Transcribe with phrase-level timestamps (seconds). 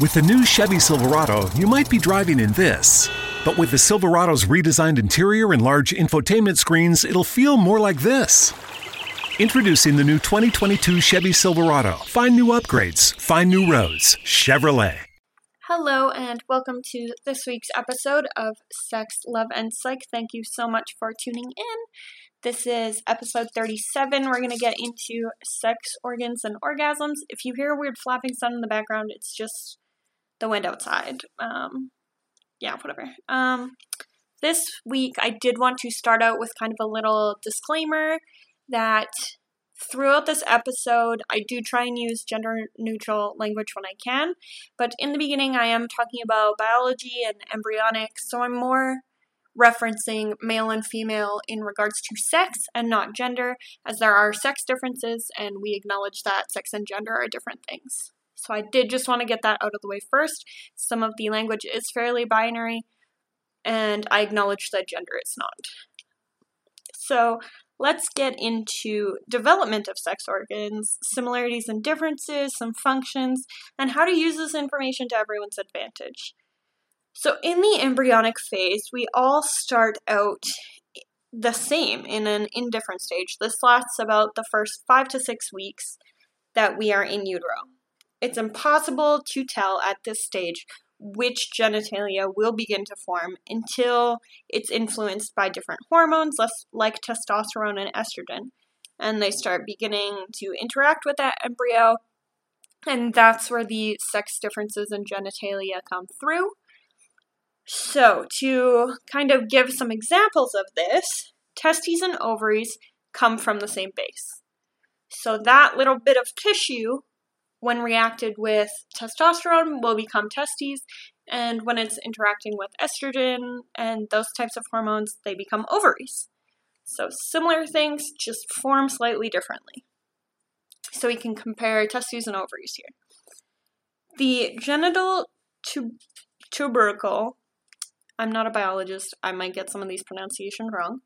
[0.00, 3.10] With the new Chevy Silverado, you might be driving in this.
[3.44, 8.52] But with the Silverado's redesigned interior and large infotainment screens, it'll feel more like this.
[9.40, 11.94] Introducing the new 2022 Chevy Silverado.
[12.06, 14.16] Find new upgrades, find new roads.
[14.22, 14.98] Chevrolet.
[15.66, 20.02] Hello, and welcome to this week's episode of Sex, Love, and Psych.
[20.12, 21.78] Thank you so much for tuning in.
[22.44, 24.26] This is episode 37.
[24.26, 27.16] We're going to get into sex organs and orgasms.
[27.28, 29.78] If you hear a weird flapping sound in the background, it's just
[30.40, 31.22] the wind outside.
[31.38, 31.90] Um,
[32.60, 33.10] yeah, whatever.
[33.28, 33.72] Um,
[34.40, 38.18] this week, I did want to start out with kind of a little disclaimer
[38.68, 39.08] that
[39.90, 44.34] throughout this episode, I do try and use gender neutral language when I can,
[44.76, 48.98] but in the beginning, I am talking about biology and embryonic, so I'm more
[49.60, 54.62] referencing male and female in regards to sex and not gender, as there are sex
[54.64, 58.12] differences, and we acknowledge that sex and gender are different things.
[58.38, 60.44] So I did just want to get that out of the way first.
[60.76, 62.82] Some of the language is fairly binary,
[63.64, 65.66] and I acknowledge that gender is not.
[66.94, 67.40] So
[67.78, 73.44] let's get into development of sex organs, similarities and differences, some functions,
[73.78, 76.34] and how to use this information to everyone's advantage.
[77.12, 80.44] So, in the embryonic phase, we all start out
[81.32, 83.36] the same in an indifferent stage.
[83.40, 85.98] This lasts about the first five to six weeks
[86.54, 87.77] that we are in utero.
[88.20, 90.66] It's impossible to tell at this stage
[90.98, 96.36] which genitalia will begin to form until it's influenced by different hormones,
[96.72, 98.50] like testosterone and estrogen.
[98.98, 101.96] And they start beginning to interact with that embryo,
[102.86, 106.50] and that's where the sex differences in genitalia come through.
[107.64, 112.78] So, to kind of give some examples of this, testes and ovaries
[113.12, 114.42] come from the same base.
[115.08, 117.00] So, that little bit of tissue,
[117.60, 120.82] when reacted with testosterone, will become testes,
[121.28, 126.28] and when it's interacting with estrogen and those types of hormones, they become ovaries.
[126.84, 129.84] So, similar things, just form slightly differently.
[130.92, 132.94] So, we can compare testes and ovaries here.
[134.16, 135.28] The genital
[135.62, 135.98] tub-
[136.50, 137.36] tubercle
[138.18, 141.00] I'm not a biologist, I might get some of these pronunciations wrong,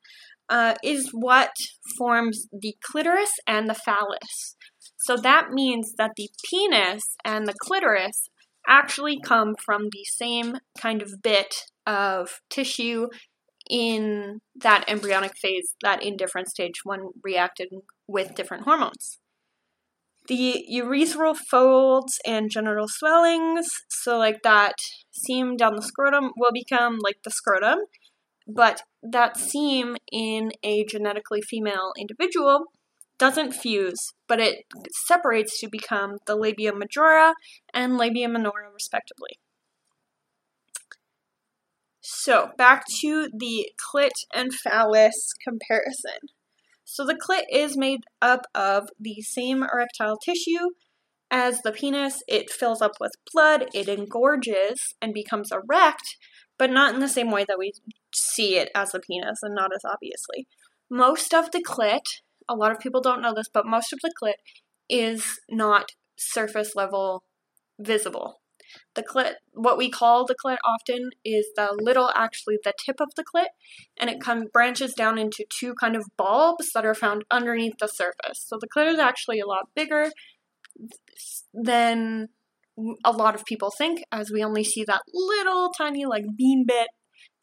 [0.48, 1.52] uh, is what
[1.98, 4.56] forms the clitoris and the phallus.
[5.04, 8.28] So that means that the penis and the clitoris
[8.68, 11.54] actually come from the same kind of bit
[11.86, 13.08] of tissue
[13.68, 17.68] in that embryonic phase, that indifferent stage when reacted
[18.06, 19.18] with different hormones.
[20.28, 24.74] The urethral folds and genital swellings, so like that
[25.10, 27.78] seam down the scrotum, will become like the scrotum,
[28.46, 32.66] but that seam in a genetically female individual
[33.22, 34.64] doesn't fuse, but it
[35.06, 37.34] separates to become the labia majora
[37.72, 39.38] and labia minora, respectively.
[42.00, 46.18] So, back to the clit and phallus comparison.
[46.82, 50.70] So the clit is made up of the same erectile tissue
[51.30, 52.24] as the penis.
[52.26, 56.16] It fills up with blood, it engorges and becomes erect,
[56.58, 57.70] but not in the same way that we
[58.12, 60.48] see it as the penis and not as obviously.
[60.90, 64.12] Most of the clit, a lot of people don't know this, but most of the
[64.22, 64.34] clit
[64.88, 67.24] is not surface level
[67.78, 68.40] visible.
[68.94, 73.10] The clit, what we call the clit often, is the little, actually the tip of
[73.16, 73.48] the clit,
[73.98, 77.88] and it comes branches down into two kind of bulbs that are found underneath the
[77.88, 78.44] surface.
[78.46, 80.10] So the clit is actually a lot bigger
[81.52, 82.28] than
[83.04, 86.88] a lot of people think, as we only see that little tiny like bean bit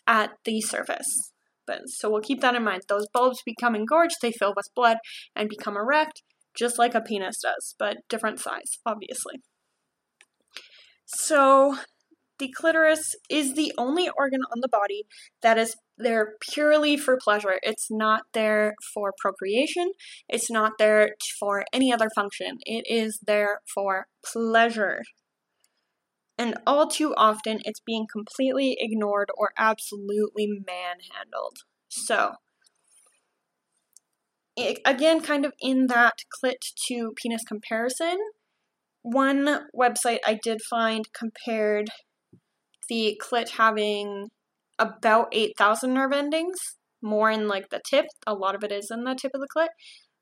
[0.08, 1.29] at the surface.
[1.70, 2.82] But so we'll keep that in mind.
[2.90, 4.98] Those bulbs become engorged, they fill with blood
[5.36, 6.24] and become erect,
[6.58, 9.36] just like a penis does, but different size, obviously.
[11.06, 11.78] So,
[12.40, 15.04] the clitoris is the only organ on the body
[15.44, 17.60] that is there purely for pleasure.
[17.62, 19.92] It's not there for procreation,
[20.28, 22.58] it's not there for any other function.
[22.62, 25.02] It is there for pleasure.
[26.40, 31.58] And all too often, it's being completely ignored or absolutely manhandled.
[31.90, 32.36] So,
[34.56, 38.18] it, again, kind of in that clit to penis comparison,
[39.02, 41.90] one website I did find compared
[42.88, 44.30] the clit having
[44.80, 46.58] about 8,000 nerve endings,
[47.02, 49.48] more in like the tip, a lot of it is in the tip of the
[49.54, 49.68] clit,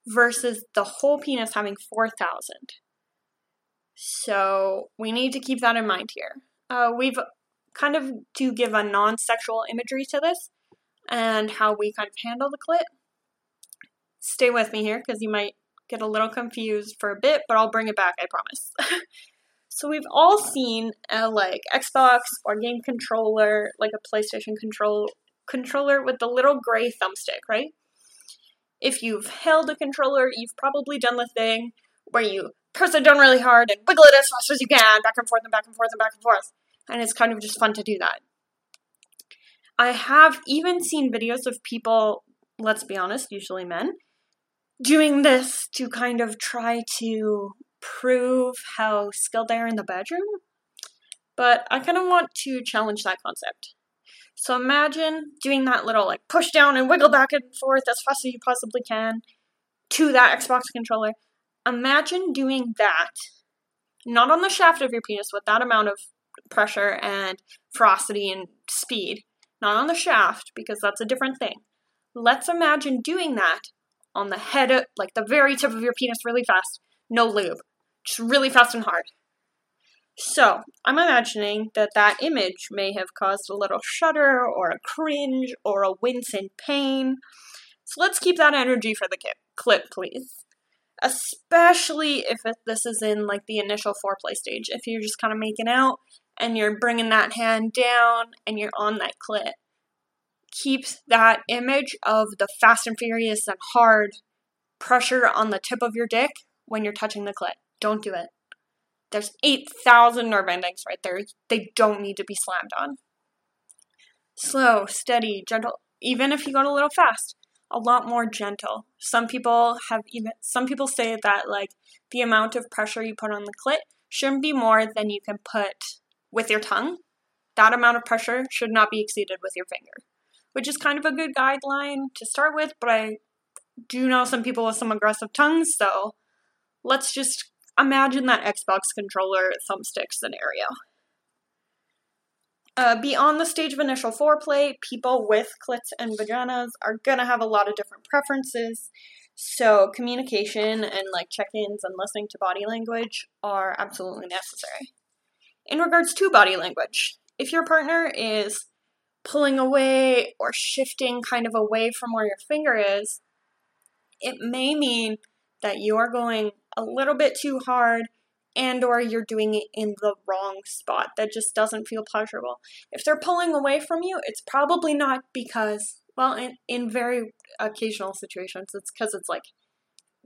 [0.07, 2.55] versus the whole penis having 4,000.
[3.99, 6.35] So we need to keep that in mind here.
[6.69, 7.17] Uh, we've
[7.73, 10.49] kind of to give a non sexual imagery to this
[11.09, 12.83] and how we kind of handle the clit.
[14.19, 15.55] Stay with me here because you might
[15.89, 19.01] get a little confused for a bit, but I'll bring it back, I promise.
[19.77, 25.07] So we've all seen a like Xbox or game controller, like a PlayStation control
[25.47, 27.67] controller with the little gray thumbstick, right?
[28.81, 31.73] If you've held a controller, you've probably done the thing
[32.05, 35.01] where you press it down really hard and wiggle it as fast as you can,
[35.01, 36.51] back and forth and back and forth and back and forth.
[36.89, 38.21] And it's kind of just fun to do that.
[39.79, 42.23] I have even seen videos of people,
[42.57, 43.93] let's be honest, usually men,
[44.81, 47.51] doing this to kind of try to
[47.81, 50.21] prove how skilled they are in the bedroom.
[51.35, 53.75] But I kind of want to challenge that concept.
[54.33, 58.19] So imagine doing that little like push down and wiggle back and forth as fast
[58.25, 59.21] as you possibly can
[59.91, 61.13] to that Xbox controller.
[61.67, 63.11] Imagine doing that,
[64.05, 65.99] not on the shaft of your penis with that amount of
[66.49, 67.39] pressure and
[67.73, 69.23] ferocity and speed,
[69.61, 71.55] not on the shaft because that's a different thing.
[72.15, 73.61] Let's imagine doing that
[74.15, 76.79] on the head, of, like the very tip of your penis, really fast,
[77.09, 77.57] no lube,
[78.05, 79.03] just really fast and hard.
[80.17, 85.53] So, I'm imagining that that image may have caused a little shudder or a cringe
[85.63, 87.17] or a wince in pain.
[87.83, 89.17] So, let's keep that energy for the
[89.55, 90.36] clit, please.
[91.01, 94.65] Especially if it, this is in like the initial foreplay stage.
[94.69, 95.99] If you're just kind of making out
[96.39, 99.51] and you're bringing that hand down and you're on that clit.
[100.51, 104.11] Keep that image of the fast and furious and hard
[104.79, 106.31] pressure on the tip of your dick
[106.65, 107.53] when you're touching the clit.
[107.79, 108.27] Don't do it.
[109.11, 111.21] There's 8,000 nerve endings right there.
[111.49, 112.97] They don't need to be slammed on.
[114.35, 115.79] Slow, steady, gentle.
[116.01, 117.35] Even if you go a little fast,
[117.71, 118.85] a lot more gentle.
[118.97, 121.71] Some people have even some people say that like
[122.11, 123.79] the amount of pressure you put on the clit
[124.09, 125.83] shouldn't be more than you can put
[126.31, 126.97] with your tongue.
[127.55, 129.91] That amount of pressure should not be exceeded with your finger,
[130.53, 133.17] which is kind of a good guideline to start with, but I
[133.89, 136.15] do know some people with some aggressive tongues, so
[136.83, 140.67] let's just imagine that Xbox controller thumbstick scenario.
[142.77, 147.41] Uh, beyond the stage of initial foreplay, people with clits and vaginas are gonna have
[147.41, 148.91] a lot of different preferences.
[149.33, 154.91] So, communication and like check ins and listening to body language are absolutely necessary.
[155.65, 158.67] In regards to body language, if your partner is
[159.23, 163.21] pulling away or shifting kind of away from where your finger is,
[164.21, 165.17] it may mean
[165.63, 168.03] that you are going a little bit too hard
[168.57, 172.59] and or you're doing it in the wrong spot that just doesn't feel pleasurable.
[172.91, 178.13] If they're pulling away from you, it's probably not because well, in, in very occasional
[178.13, 179.43] situations, it's because it's like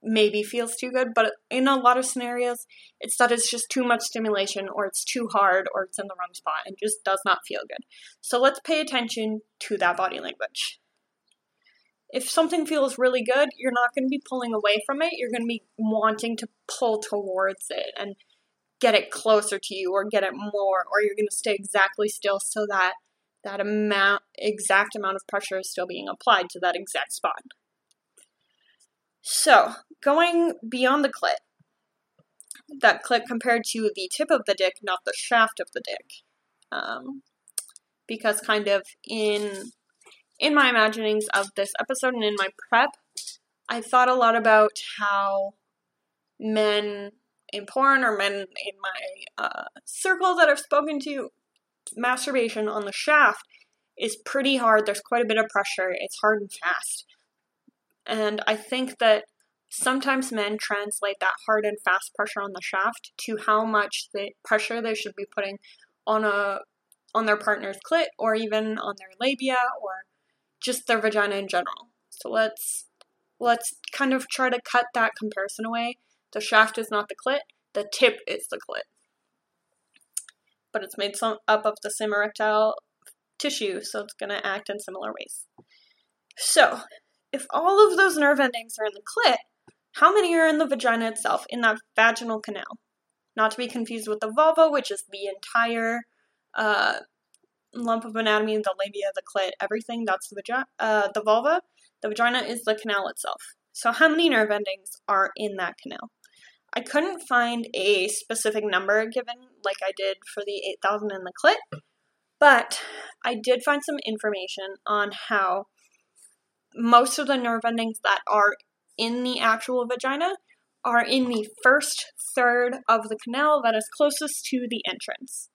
[0.02, 2.66] maybe feels too good, but in a lot of scenarios,
[3.00, 6.16] it's that it's just too much stimulation or it's too hard or it's in the
[6.18, 7.86] wrong spot and just does not feel good.
[8.22, 10.81] So let's pay attention to that body language.
[12.14, 15.14] If something feels really good, you're not going to be pulling away from it.
[15.14, 18.16] You're going to be wanting to pull towards it and
[18.82, 22.10] get it closer to you or get it more or you're going to stay exactly
[22.10, 22.94] still so that
[23.44, 27.44] that amount exact amount of pressure is still being applied to that exact spot.
[29.22, 29.74] So,
[30.04, 31.36] going beyond the clit,
[32.80, 36.06] that clit compared to the tip of the dick, not the shaft of the dick.
[36.72, 37.22] Um,
[38.08, 39.72] because kind of in
[40.42, 42.90] in my imaginings of this episode and in my prep,
[43.70, 45.54] I thought a lot about how
[46.40, 47.12] men
[47.54, 51.30] in porn or men in my uh, circle that I've spoken to,
[51.96, 53.46] masturbation on the shaft
[53.98, 54.86] is pretty hard.
[54.86, 55.94] There's quite a bit of pressure.
[55.96, 57.06] It's hard and fast.
[58.06, 59.26] And I think that
[59.70, 64.32] sometimes men translate that hard and fast pressure on the shaft to how much the
[64.44, 65.60] pressure they should be putting
[66.08, 66.60] on a
[67.14, 70.06] on their partner's clit or even on their labia or
[70.62, 71.90] just their vagina in general.
[72.10, 72.86] So let's
[73.40, 75.98] let's kind of try to cut that comparison away.
[76.32, 77.40] The shaft is not the clit,
[77.74, 78.84] the tip is the clit.
[80.72, 82.76] But it's made some, up of the same erectile
[83.40, 85.46] tissue, so it's going to act in similar ways.
[86.38, 86.80] So,
[87.34, 89.38] if all of those nerve endings are in the clit,
[89.96, 92.78] how many are in the vagina itself, in that vaginal canal?
[93.36, 96.02] Not to be confused with the vulva, which is the entire
[96.54, 97.00] uh,
[97.74, 100.06] lump of anatomy, the labia, the clit, everything.
[100.06, 100.66] That's the vagina.
[100.80, 101.62] Uh, the vulva.
[102.02, 103.42] The vagina is the canal itself.
[103.74, 106.12] So, how many nerve endings are in that canal?
[106.74, 111.34] I couldn't find a specific number given, like I did for the 8,000 in the
[111.44, 111.80] clit,
[112.40, 112.82] but
[113.26, 115.66] I did find some information on how
[116.76, 118.56] most of the nerve endings that are
[118.98, 120.36] in the actual vagina
[120.84, 125.51] are in the first third of the canal that is closest to the entrance.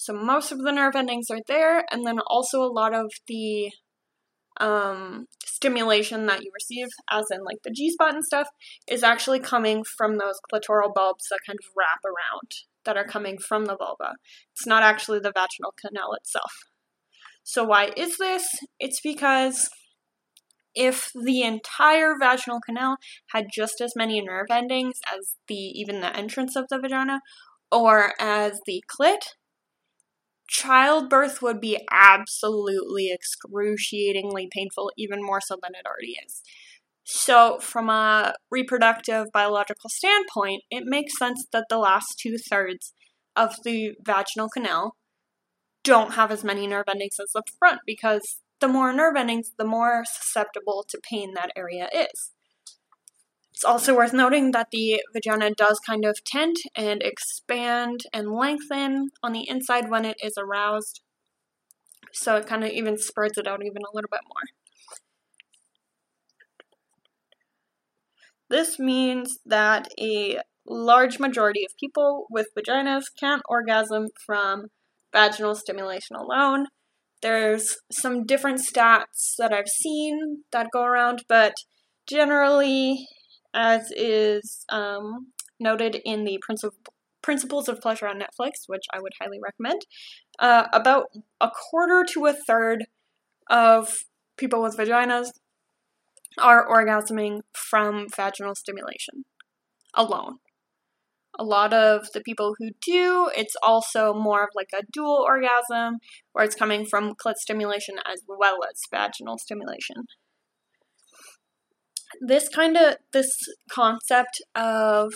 [0.00, 3.70] So most of the nerve endings are there, and then also a lot of the
[4.58, 8.48] um, stimulation that you receive, as in like the G spot and stuff,
[8.88, 12.50] is actually coming from those clitoral bulbs that kind of wrap around
[12.86, 14.14] that are coming from the vulva.
[14.54, 16.52] It's not actually the vaginal canal itself.
[17.44, 18.48] So, why is this?
[18.78, 19.68] It's because
[20.74, 22.96] if the entire vaginal canal
[23.34, 27.20] had just as many nerve endings as the even the entrance of the vagina
[27.70, 29.34] or as the clit,
[30.50, 36.42] childbirth would be absolutely excruciatingly painful, even more so than it already is.
[37.04, 42.92] So, from a reproductive biological standpoint, it makes sense that the last two thirds
[43.36, 44.96] of the vaginal canal
[45.82, 49.64] don't have as many nerve endings as the front because the more nerve endings, the
[49.64, 52.32] more susceptible to pain that area is.
[53.60, 59.10] It's also worth noting that the vagina does kind of tent and expand and lengthen
[59.22, 61.02] on the inside when it is aroused.
[62.14, 64.44] So it kind of even spreads it out even a little bit more.
[68.48, 74.68] This means that a large majority of people with vaginas can't orgasm from
[75.12, 76.68] vaginal stimulation alone.
[77.20, 81.52] There's some different stats that I've seen that go around, but
[82.08, 83.06] generally,
[83.54, 85.28] as is um,
[85.58, 86.88] noted in the Princip-
[87.22, 89.86] Principles of Pleasure on Netflix, which I would highly recommend,
[90.38, 91.06] uh, about
[91.40, 92.86] a quarter to a third
[93.48, 94.04] of
[94.36, 95.30] people with vaginas
[96.38, 99.24] are orgasming from vaginal stimulation
[99.94, 100.36] alone.
[101.38, 105.98] A lot of the people who do, it's also more of like a dual orgasm,
[106.32, 110.06] where it's coming from clit stimulation as well as vaginal stimulation.
[112.20, 113.32] This kind of this
[113.70, 115.12] concept of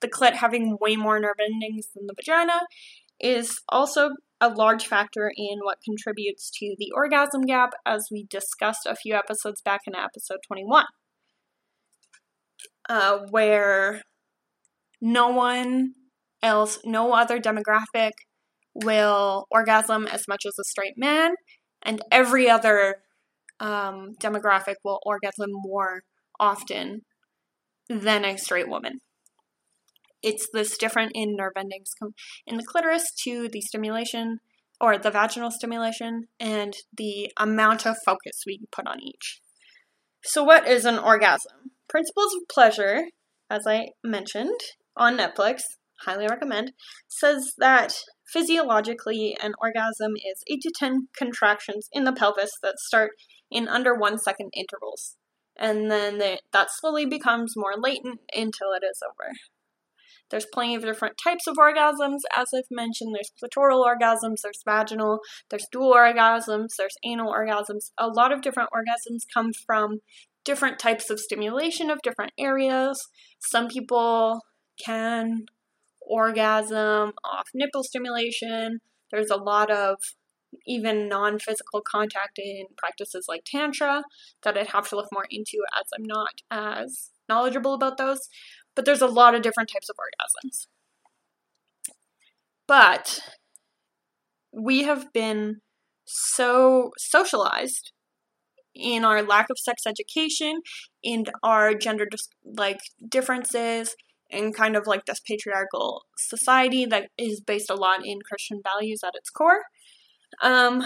[0.00, 2.60] the clit having way more nerve endings than the vagina
[3.20, 8.86] is also a large factor in what contributes to the orgasm gap, as we discussed
[8.86, 10.84] a few episodes back in episode 21,
[12.88, 14.02] uh, where
[15.00, 15.92] no one
[16.42, 18.12] else, no other demographic
[18.74, 21.34] will orgasm as much as a straight man,
[21.82, 22.96] and every other
[23.60, 26.02] um, demographic will orgasm more
[26.38, 27.02] often
[27.88, 29.00] than a straight woman
[30.24, 31.90] it's this different in nerve endings
[32.46, 34.38] in the clitoris to the stimulation
[34.80, 39.40] or the vaginal stimulation and the amount of focus we put on each.
[40.24, 41.72] So, what is an orgasm?
[41.88, 43.04] Principles of Pleasure,
[43.50, 44.58] as I mentioned
[44.96, 45.60] on Netflix,
[46.00, 46.72] highly recommend,
[47.06, 47.94] says that
[48.32, 53.10] physiologically an orgasm is 8 to 10 contractions in the pelvis that start
[53.50, 55.16] in under one second intervals.
[55.56, 56.18] And then
[56.52, 59.32] that slowly becomes more latent until it is over.
[60.30, 63.14] There's plenty of different types of orgasms, as I've mentioned.
[63.14, 65.20] There's clitoral orgasms, there's vaginal,
[65.50, 67.90] there's dual orgasms, there's anal orgasms.
[67.98, 70.00] A lot of different orgasms come from
[70.44, 73.00] different types of stimulation of different areas.
[73.38, 74.40] Some people
[74.84, 75.44] can
[76.00, 78.80] orgasm off nipple stimulation.
[79.12, 79.98] There's a lot of
[80.66, 84.04] even non physical contact in practices like Tantra
[84.42, 88.28] that I'd have to look more into as I'm not as knowledgeable about those
[88.74, 90.66] but there's a lot of different types of orgasms.
[92.66, 93.20] But
[94.52, 95.60] we have been
[96.06, 97.92] so socialized
[98.74, 100.60] in our lack of sex education
[101.02, 102.06] in our gender
[102.44, 103.94] like differences
[104.30, 109.00] and kind of like this patriarchal society that is based a lot in Christian values
[109.04, 109.62] at its core.
[110.42, 110.84] Um,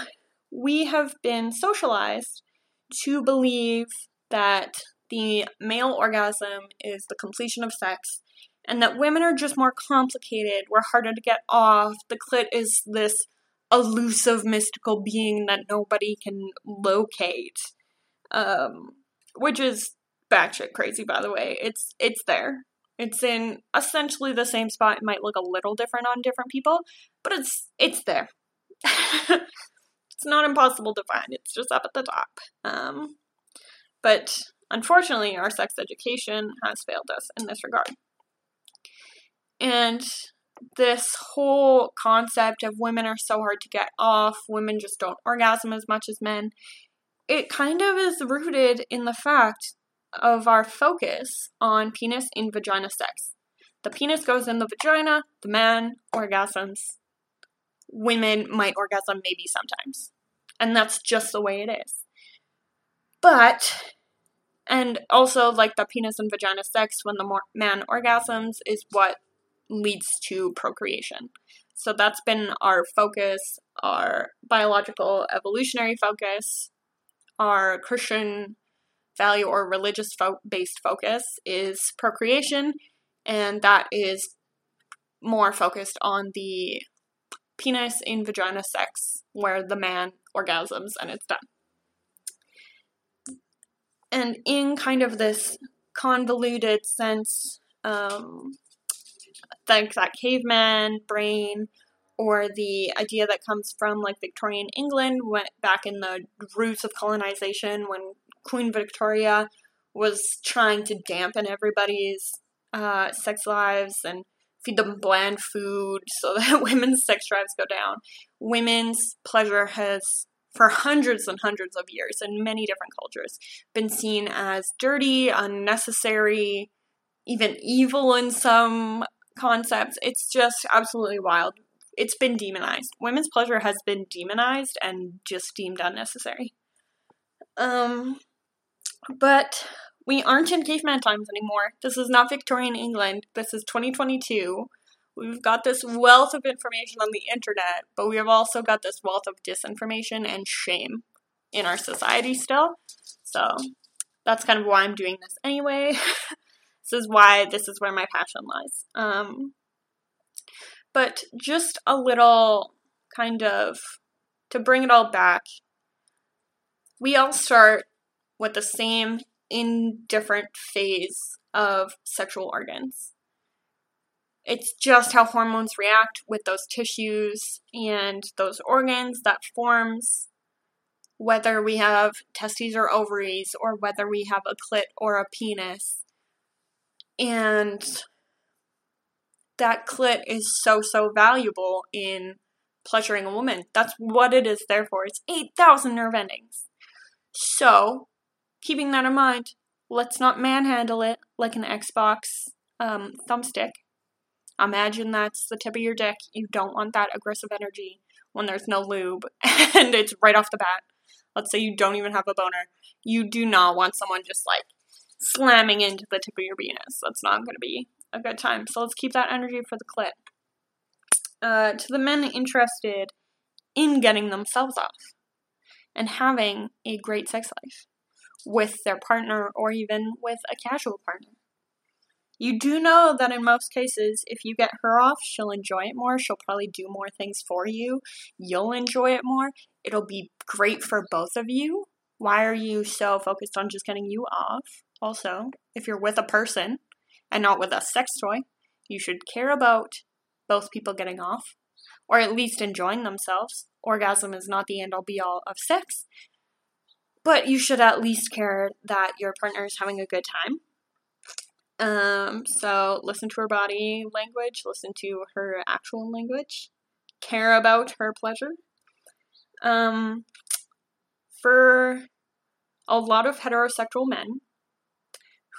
[0.51, 2.43] we have been socialized
[3.05, 3.87] to believe
[4.31, 4.75] that
[5.11, 8.23] the male orgasm is the completion of sex,
[8.67, 11.95] and that women are just more complicated, we're harder to get off.
[12.09, 13.15] The clit is this
[13.73, 17.57] elusive mystical being that nobody can locate.
[18.31, 18.91] Um,
[19.39, 19.95] which is
[20.31, 21.57] batshit crazy, by the way.
[21.61, 22.65] It's it's there.
[22.99, 24.99] It's in essentially the same spot.
[24.99, 26.81] It might look a little different on different people,
[27.23, 28.29] but it's it's there.
[28.85, 31.27] it's not impossible to find.
[31.31, 32.29] It's just up at the top.
[32.65, 33.17] Um,
[34.03, 34.39] but
[34.71, 37.89] Unfortunately, our sex education has failed us in this regard.
[39.61, 40.03] And
[40.77, 45.73] this whole concept of women are so hard to get off, women just don't orgasm
[45.73, 46.51] as much as men,
[47.29, 49.75] it kind of is rooted in the fact
[50.13, 53.35] of our focus on penis in vagina sex.
[53.85, 56.97] The penis goes in the vagina, the man orgasms.
[57.91, 60.13] Women might orgasm maybe sometimes.
[60.61, 62.05] And that's just the way it is.
[63.21, 63.95] But
[64.69, 69.17] and also, like the penis and vagina sex when the man orgasms is what
[69.71, 71.31] leads to procreation.
[71.75, 76.71] So that's been our focus, our biological evolutionary focus,
[77.39, 78.57] our Christian
[79.17, 82.75] value or religious fo- based focus is procreation,
[83.25, 84.35] and that is
[85.23, 86.83] more focused on the
[87.59, 91.39] penis in vagina sex, where the man orgasms and it's done.
[94.11, 95.59] And in kind of this
[95.93, 98.53] convoluted sense, um,
[99.69, 101.69] like that caveman brain,
[102.17, 106.25] or the idea that comes from like Victorian England, went back in the
[106.57, 109.49] roots of colonization when Queen Victoria
[109.95, 112.33] was trying to dampen everybody's
[112.73, 114.25] uh, sex lives and
[114.69, 117.97] feed them bland food so that women's sex drives go down.
[118.41, 120.01] Women's pleasure has,
[120.55, 123.39] for hundreds and hundreds of years in many different cultures,
[123.75, 126.71] been seen as dirty, unnecessary,
[127.27, 129.05] even evil in some
[129.39, 129.99] concepts.
[130.03, 131.55] It's just absolutely wild.
[131.97, 132.91] It's been demonized.
[133.01, 136.55] Women's pleasure has been demonized and just deemed unnecessary.
[137.57, 138.21] Um,
[139.09, 139.67] but
[140.09, 141.75] we aren't in caveman times anymore.
[141.83, 143.27] This is not Victorian England.
[143.35, 144.67] This is 2022.
[145.15, 149.01] We've got this wealth of information on the internet, but we have also got this
[149.05, 151.03] wealth of disinformation and shame
[151.53, 152.77] in our society still.
[153.23, 153.55] So
[154.25, 155.93] that's kind of why I'm doing this anyway.
[155.93, 158.87] this is why this is where my passion lies.
[158.95, 159.53] Um,
[160.95, 162.73] but just a little
[163.15, 163.77] kind of
[164.49, 165.43] to bring it all back,
[166.99, 167.85] we all start
[168.39, 169.19] with the same
[169.51, 173.13] indifferent phase of sexual organs.
[174.45, 180.29] It's just how hormones react with those tissues and those organs that forms
[181.19, 185.99] whether we have testes or ovaries or whether we have a clit or a penis.
[187.19, 187.83] And
[189.59, 192.37] that clit is so, so valuable in
[192.87, 193.65] pleasuring a woman.
[193.75, 195.05] That's what it is there for.
[195.05, 196.67] It's 8,000 nerve endings.
[197.33, 198.07] So,
[198.61, 199.55] keeping that in mind,
[199.91, 202.51] let's not manhandle it like an Xbox
[202.81, 203.73] um, thumbstick.
[204.61, 206.17] Imagine that's the tip of your dick.
[206.33, 208.01] You don't want that aggressive energy
[208.33, 210.83] when there's no lube and it's right off the bat.
[211.35, 212.67] Let's say you don't even have a boner.
[213.05, 214.65] You do not want someone just like
[215.21, 217.01] slamming into the tip of your penis.
[217.03, 218.67] That's not going to be a good time.
[218.67, 220.13] So let's keep that energy for the clit.
[221.41, 223.11] Uh, to the men interested
[223.77, 225.15] in getting themselves off
[225.95, 227.87] and having a great sex life
[228.47, 231.33] with their partner or even with a casual partner.
[232.39, 235.95] You do know that in most cases, if you get her off, she'll enjoy it
[235.97, 236.19] more.
[236.19, 238.01] She'll probably do more things for you.
[238.39, 239.51] You'll enjoy it more.
[239.83, 241.87] It'll be great for both of you.
[242.17, 244.63] Why are you so focused on just getting you off?
[245.03, 246.79] Also, if you're with a person
[247.31, 248.39] and not with a sex toy,
[248.89, 249.93] you should care about
[250.49, 251.45] both people getting off
[252.09, 253.67] or at least enjoying themselves.
[253.83, 256.07] Orgasm is not the end all be all of sex,
[257.29, 260.61] but you should at least care that your partner is having a good time.
[261.79, 266.71] Um, so listen to her body language, listen to her actual language,
[267.21, 268.53] care about her pleasure.
[269.61, 270.25] Um,
[271.43, 272.07] for
[272.89, 274.41] a lot of heterosexual men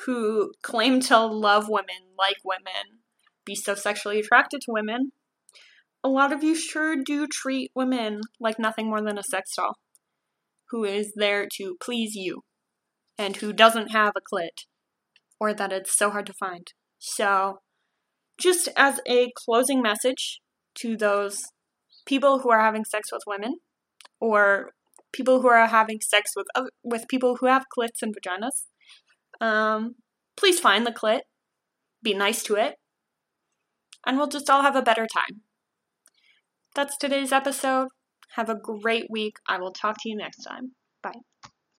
[0.08, 3.04] who claim to love women, like women,
[3.46, 5.12] be so sexually attracted to women,
[6.04, 9.78] a lot of you sure do treat women like nothing more than a sex doll
[10.70, 12.42] who is there to please you
[13.18, 14.66] and who doesn't have a clit
[15.40, 16.68] or that it's so hard to find.
[16.98, 17.60] So,
[18.40, 20.42] just as a closing message
[20.76, 21.42] to those
[22.06, 23.56] people who are having sex with women
[24.20, 24.72] or
[25.12, 26.48] people who are having sex with
[26.84, 28.66] with people who have clits and vaginas,
[29.46, 29.96] um,
[30.38, 31.22] please find the clit,
[32.04, 32.76] be nice to it,
[34.06, 35.42] and we'll just all have a better time.
[36.76, 37.88] That's today's episode.
[38.36, 39.38] Have a great week.
[39.48, 40.74] I will talk to you next time.